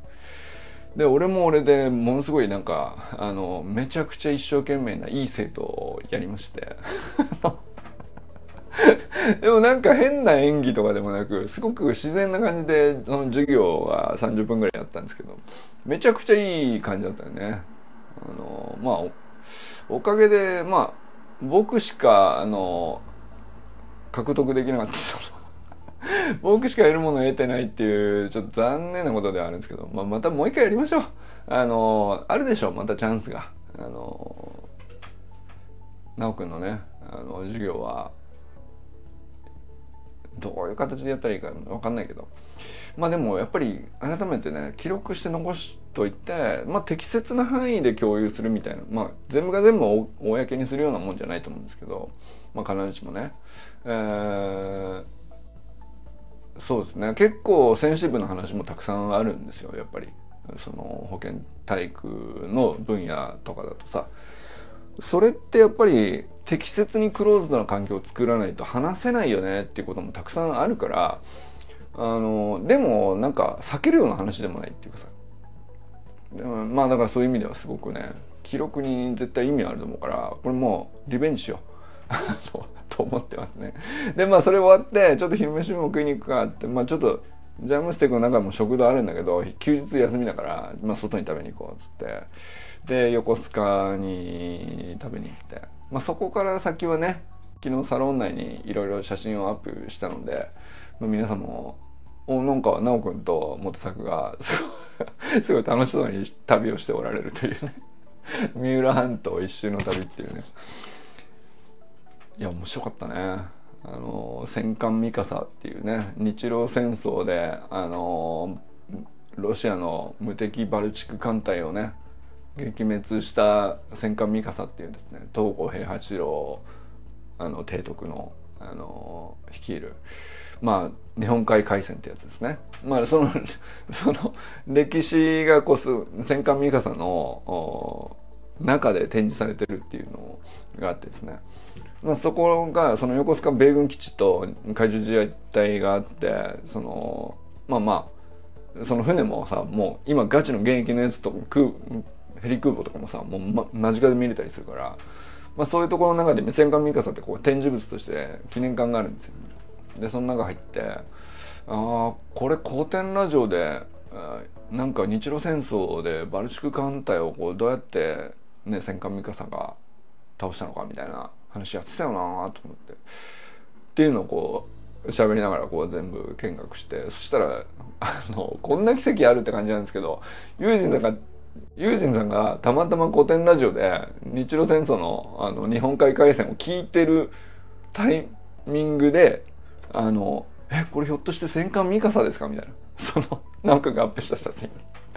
[0.97, 6.77] で俺も俺でものすごいなんかあのめちゃくちゃ一生懸命ないい生徒をやりまして。
[9.41, 15.39] でもなんか変な演技とかでもなくすごく自然な感じでその授業は30分ぐらいやったんですけど
[15.87, 17.63] めちゃくちゃいい感じだったよね。
[18.25, 19.11] あのまあ
[19.89, 21.03] おかげでまあ
[21.43, 23.01] 僕しかあの
[24.11, 25.32] 獲得できなかった。
[26.43, 31.03] 僕しか得るものを得てないっていうちょっと残念なことではあるんですけど、まあ、またもう一回やりましょう。
[31.47, 33.51] あのあるでしょうまたチャンスが。
[33.79, 34.53] あの
[36.17, 38.11] 奈くんのねあの授業は
[40.39, 42.29] どういう形でやったらいいか分かんないけど。
[42.97, 49.85] まあでもやっぱり改めてね記録して残しといて、まあ、適切な範囲で共有するみたいな、まあ、全部が全部
[50.21, 52.11] 公にするようなもんじゃないと思うんですけど、
[52.55, 53.33] まあ、必ずしもね、
[53.85, 55.05] えー、
[56.59, 57.15] そうですね。
[57.15, 59.73] 結構センシティブな話もたくさんあるんですよ。
[59.77, 60.09] やっぱり。
[60.59, 64.09] その保健体育の分野とかだとさ。
[64.99, 71.21] それってやっぱり適切にクローズドな環境を作らないと話せないよねっていうこともたくさんあるから
[71.95, 75.07] あのでもなんか避けるような話でもないっていうかさ。
[76.35, 78.13] まあだからそういう意味ではすごくね
[78.43, 81.72] 記録に絶対意味あると思うからこれもうリベンジしよう。
[82.89, 83.75] と思ってますね。
[84.17, 87.25] でまあそれ終わってちょっと昼飯も食いに行くかっつってまあちょっと
[87.61, 92.63] ジャムステックの中も食堂あるんだけど休日休みだから、まあ、外に食べに行こうっつって。
[92.87, 97.23] で横須賀に食べに行って、まあ、そこから先はね
[97.63, 100.49] 昨日サロン内にいろいろ写真をアップしたので、
[100.99, 101.79] まあ、皆さんも
[102.27, 107.75] おなんか奈くんと元作がすごい すごい楽しそうに旅をしておられるというね。
[108.55, 110.43] 三浦半島一周の旅っていうね。
[112.39, 113.15] いや面白かったね
[113.85, 118.61] あの戦艦ミカサっていうね日露戦争であの
[119.37, 121.93] ロシアの無敵バルチク艦隊をね
[122.57, 126.61] 撃滅した戦艦ミカサっていうですね東郷平八郎
[127.39, 129.95] あの提督のあの率いる
[130.61, 132.59] まあ日本海海戦ってやつですね。
[132.85, 133.31] まあその
[133.93, 134.35] その
[134.67, 138.17] 歴史がこそ戦艦ミカサの
[138.61, 140.39] 中で展示されてるっていうの
[140.79, 141.41] があってですね。
[142.03, 147.37] まあ、そこがその横須賀米軍基地と海上自衛隊があってその
[147.69, 148.09] まあま
[148.81, 151.67] あその船もさもう今ガチの現役のやつと空
[152.41, 154.97] ヘリ空母とかもさもう、ま、間近で見れたりするから、
[155.57, 159.35] まあ、そういうところの中で戦艦ミカサってこう展示物として記念館があるんですよ、
[160.01, 161.03] でその中入ってあ
[161.69, 163.83] あこれ古典ラジオで
[164.73, 168.33] なんか日露戦争でバルチク艦隊をこうどうやって、
[168.67, 169.75] ね、戦艦ミカサが
[170.41, 172.19] 倒したのかみたいな話やってたよな
[172.51, 172.93] と思って。
[172.93, 172.97] っ
[173.95, 174.69] ていうのをこ
[175.05, 177.65] う喋りながらこう全部見学してそしたら
[178.01, 180.23] あのこんな奇跡あるって感じなんですけど
[180.59, 181.15] ユージンさんが
[181.77, 187.31] ユージンさんがたまたま古典ラジオで日露戦争のあの日本海海戦を聞いてる
[187.93, 188.29] タイ
[188.67, 189.45] ミングで
[189.93, 192.73] あの「えこれひょっとして戦艦ミカサですか?」みたいな。
[192.97, 194.71] そのなんかがアップした写真。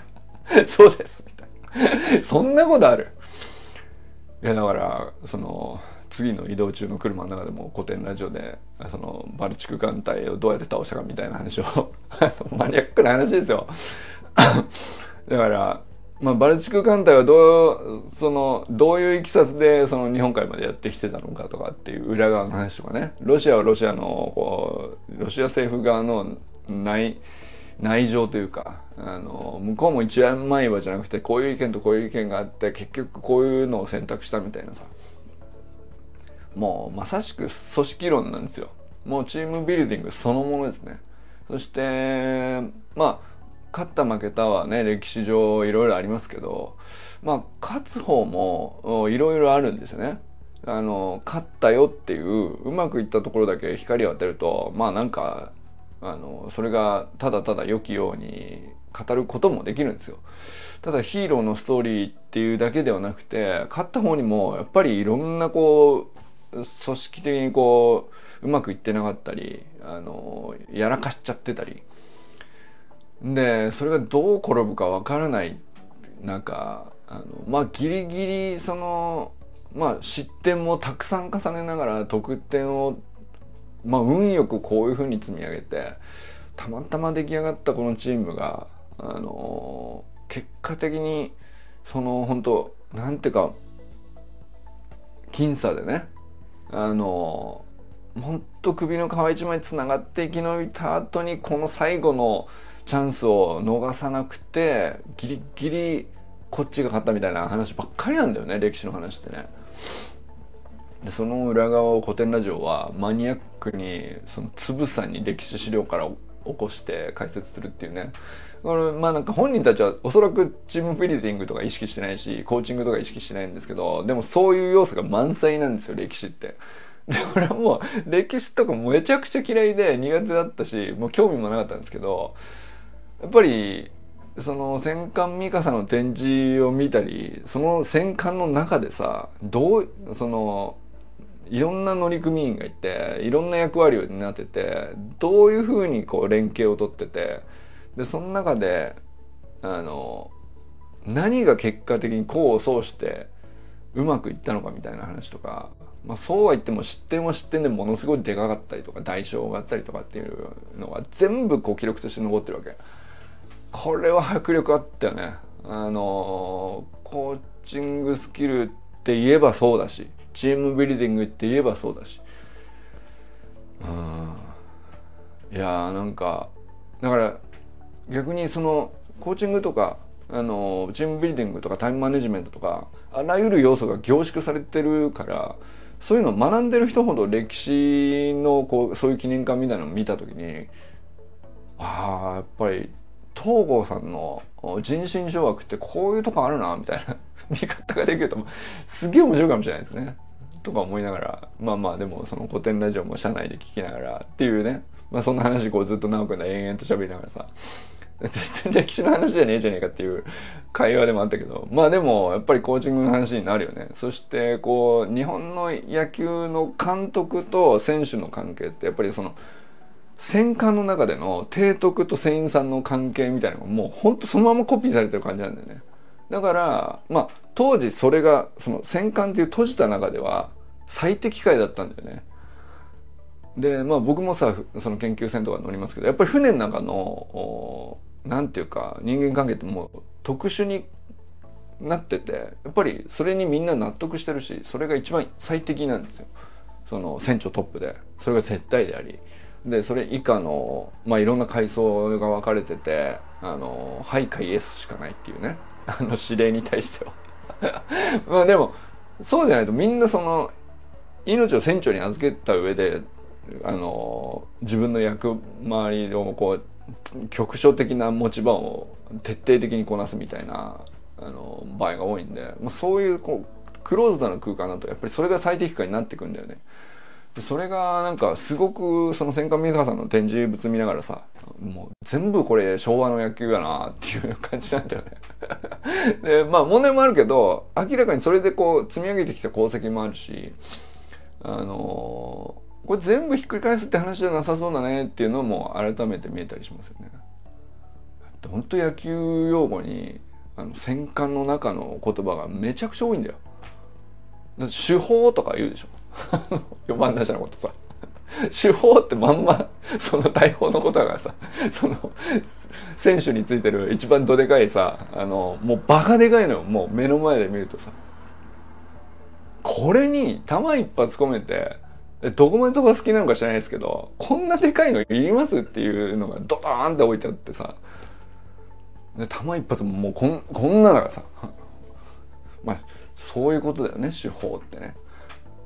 [0.68, 1.24] そうです。
[1.28, 2.24] みたいな。
[2.26, 3.10] そんなことある。
[4.44, 5.80] いやだからその
[6.16, 8.58] 次の移動中の車の中でも古典ラジオで
[8.90, 11.92] そのバルチク艦隊をどうやって倒したかみたいな話を
[12.56, 13.68] マニアックな話ですよ。
[15.28, 15.82] だから、
[16.22, 23.14] まあ、バルチク艦隊はどうそのどういういきさつでその日本海までやってきてたのかとかっていう裏側の話とかね。
[23.20, 26.38] ロシアはロシアのこうロシア政府側の
[26.70, 27.18] 内
[27.82, 34.84] 内情というかあの向こうも一番前はじゃなくてこういう意見とこういう意見があって結局こういうのを選択したみたいなさ。
[36.56, 38.70] もうまさしく組織論なんですよ。
[39.06, 41.00] もうチームビルディングそのものですね。
[41.48, 42.62] そして
[42.96, 43.36] まあ
[43.72, 46.78] 勝った負けたはね歴史上いろいろありますけど
[47.22, 50.20] まあ勝つ方もいろいろあるんですよね。
[50.68, 55.52] あの勝ったよっていううまくいったところだけ光を当てるとまあなんか
[56.02, 60.18] あのそれがただただ良きように語ることもできるんですよ。
[60.82, 66.20] ただヒーローのストーリーっていうだけではなくて勝った方にもやっぱりいろんなこう
[66.84, 68.10] 組織的にこ
[68.42, 71.84] ううまくいってなかったりあのやらかしちゃってたり。
[73.22, 75.58] でそれがどう転ぶかわからない
[76.22, 79.32] なんかあのまあギリギリその
[79.74, 83.00] まあ失点もたくさん重ねながら得点を
[83.86, 85.94] まあ運よくこういうふうに積み上げて
[86.56, 91.32] たまたま出来上がったこのチームがあの結果的に
[91.86, 93.54] その本当なんていうか
[95.32, 96.08] 僅差でね
[96.72, 97.66] あの
[98.20, 102.48] ほんと首の皮一枚つながって生き延びた後にこの最後の
[102.86, 106.08] チャンスを逃さなくてギリギリ
[106.50, 109.48] こっちが勝ったみたいな話ばっかりなんだよね歴史の話ってね。
[111.04, 116.08] でその裏側を古典ラジオはマニアックにそのつぶさに歴史資料から
[116.46, 118.12] 起こして解説するっていうね
[118.64, 126.56] これまあなんか本人たちはおそらくチームビルディングとか意識してないしコーチングとか意識してないんですけどでもそういう要素が満載なんですよ歴史って。
[127.08, 132.34] で俺はもう歴史とかめちゃくちゃ嫌いで苦手だったしもう興味もなかったんですけど
[133.22, 133.92] やっぱり
[134.40, 140.78] その戦艦三笠の展示を見たりその戦艦の中でさどうその
[141.48, 144.90] いろんな乗組員がいていろんな役割を担ってて
[145.20, 147.42] どういうふうにこう連携をとってて
[147.98, 148.96] でその中で
[149.62, 150.32] あの
[151.06, 153.28] 何が結果的に功を奏して
[153.94, 155.70] うまくいったのかみたいな話とか、
[156.06, 162.76] まあ、そうは言っても失点は失点でものすごいでかかったりとか代償があったりとかっていうのが全部こう記録として残ってるわけ。
[163.72, 165.36] これは迫力あったよね。
[165.64, 172.22] あのコーチングスキルって言えばそうだしチームビルディングって言えばそうだし
[173.82, 174.36] うん
[175.52, 176.50] いやーなんか
[177.02, 177.40] だから
[178.10, 179.98] 逆にそのコーチングとか
[180.30, 185.56] あのチームビルディングとかタイムマネジメントとかあらゆる要素が凝縮されてるから
[186.00, 190.68] そういうのを学んでる人ほど歴史のこうそういう記念館みたいなのを見た時に
[191.78, 192.90] ああやっぱり
[193.36, 194.42] 東郷さんの
[194.82, 197.18] 人心掌握ってこういうとこあるなみたいな
[197.50, 198.38] 見方ができると
[198.88, 200.18] すげえ面白いかもしれないですね。
[200.64, 207.48] とか思いながらまあまあでもその古典ラジオも社内で聞きながらっていうねまあそんな話こうずっと直くんが延々と喋りながらさ。
[208.22, 208.32] 全
[208.72, 210.24] 然歴史の話じゃねえじゃねえかっていう
[210.72, 211.68] 会話でもあったけど。
[211.70, 213.90] まあでもやっぱりコーチングの話になるよね。
[213.96, 219.36] そしてこう日本の野球の監督と選手の関係ってやっぱりその
[220.18, 225.82] 戦艦の中での提督と船員さんの関係みたいなのがもうほんとそのままコピーされてる感じなんだよね。
[226.30, 230.52] だからまあ当時それがその戦艦っていう閉じた中では
[230.88, 232.24] 最適解だったんだよね。
[233.58, 240.86] でまあ僕もさその研究船とか乗りますけどやっぱり船の中の何て言うか人間関係ってもう特殊に
[241.80, 246.28] なっててやっぱりそれにみんな納得してるしそれが一番最適なんですよ。
[246.90, 247.96] その船長トップで。
[248.22, 249.20] それが絶対であり。
[249.66, 255.58] でそれ以下のまあいろんな階層が分かれててあの「はい」か「イエス」しかないっていうね。
[255.88, 257.14] あの指令に対しては。
[258.28, 258.74] まあでも
[259.22, 260.52] そうじゃないとみんなその
[261.26, 263.02] 命を船長に預けた上で
[263.64, 265.38] あの自分の役
[265.68, 270.80] 回りをこう局所的な持ち場を徹底的にこなすみたいな
[271.18, 276.58] あの場合が多いんで、まあ、そういうこうクローズドな空間だとやっぱりそれが最適化になってくんだよね。
[277.42, 281.26] それがなんかすごくその戦艦三河さんの展示物見ながらさ
[281.60, 285.12] もう全部これ昭和の野球やなっていう感じなんだよね
[286.24, 290.54] でまあ問題もあるけど明らかにそれでこう積み上げてきた功績もあるし
[291.44, 297.10] あのー、これ全部ひっくり返すって話じゃなさそうだねっていうのも改めて見えたりしますよね。
[298.48, 300.22] 本当野球用語に
[300.56, 303.36] あの戦艦の中の言葉がめちゃくちゃ多いんだよ。
[304.60, 305.88] だ手法とか言うでしょ。
[306.88, 307.70] 4番打者のことさ。
[308.52, 309.70] 手法ってまんま
[310.00, 311.34] その大砲のことだからさ
[311.72, 312.12] その
[312.98, 317.92] 選手についてる一番どでかいさあのもうバカでかいのよもう目の前で見るとさ
[319.64, 321.78] これに弾一発込めて
[322.32, 327.76] どこまで飛ばす気なのか知らないですけどこんなでかいのいりますっていうのがドドーンって置いてあってさ。
[329.18, 331.24] で弾一発ももうこんこんなだからさ。
[332.64, 332.82] まあ
[333.16, 334.96] そういうことだよね手法ってね。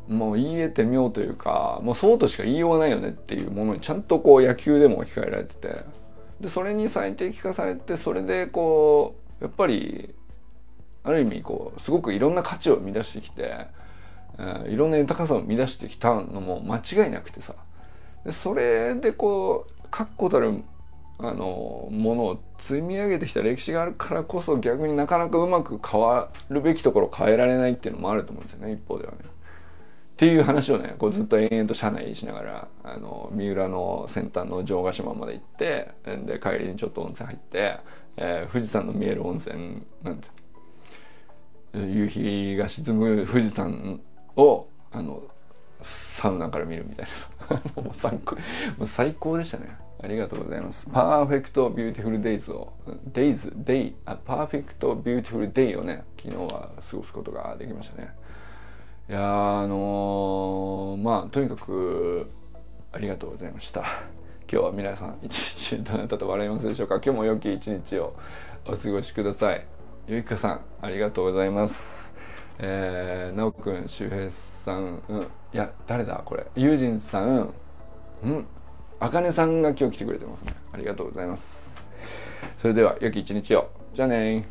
[0.07, 5.83] もう言えて妙というかもうそうとしか言いようがないよねっていうものにちゃんとこう野球でも置き換えられてて。
[6.41, 10.15] でそれに最適化されてそれでこうやっぱり
[11.03, 13.67] ある意味こうすごくいろんな価値を生み出してきて
[14.67, 17.55] いろんな豊かさを生み出してきたのも間違いなくてさ
[18.25, 20.63] でそれでこう確固たる
[21.21, 29.17] あのものを積み上げてきた歴史があるからこそ逆になかなかうまく変わるべきところを変えられないっていうのもあると思うんですよね一方ではね。
[29.21, 29.25] っ
[30.15, 35.91] ていう話をねこうずっと延々と車内しながらあの三浦の先端の城ヶ島まで行って
[36.25, 37.77] で帰りにちょっと温泉入って、
[38.17, 40.33] えー、富士山の見える温泉なんですよ。
[41.73, 44.01] 夕日が沈む富士山
[44.39, 45.23] をあの
[45.81, 47.07] サウナから見るみたい
[47.49, 47.57] な。
[47.81, 48.41] もう最高も
[48.81, 49.77] う最高でしたね。
[50.01, 50.87] ありがとうございます。
[50.87, 52.71] perfect beautiful days を
[53.11, 58.13] days day あ perfect beautiful day をね昨日は過ごすことができましたね。
[59.09, 59.19] いや
[59.59, 62.29] あのー、まあとにかく
[62.91, 63.81] ありがとうございました。
[64.51, 66.95] 今日は皆さん一日どなたと笑いますでしょうか？
[66.95, 68.15] 今日も良き一日を
[68.65, 69.65] お過ごしください。
[70.07, 72.18] ゆきかさんありがとうございます。
[72.59, 76.45] えー、君くん周平さん、うん、いや誰だこれ。
[76.55, 77.53] 友人さん
[78.23, 78.45] うん。
[78.99, 80.53] あかねさんが今日来てくれてますね。
[80.73, 81.85] ありがとうございます。
[82.61, 83.69] それでは良き一日を。
[83.93, 84.47] じゃあね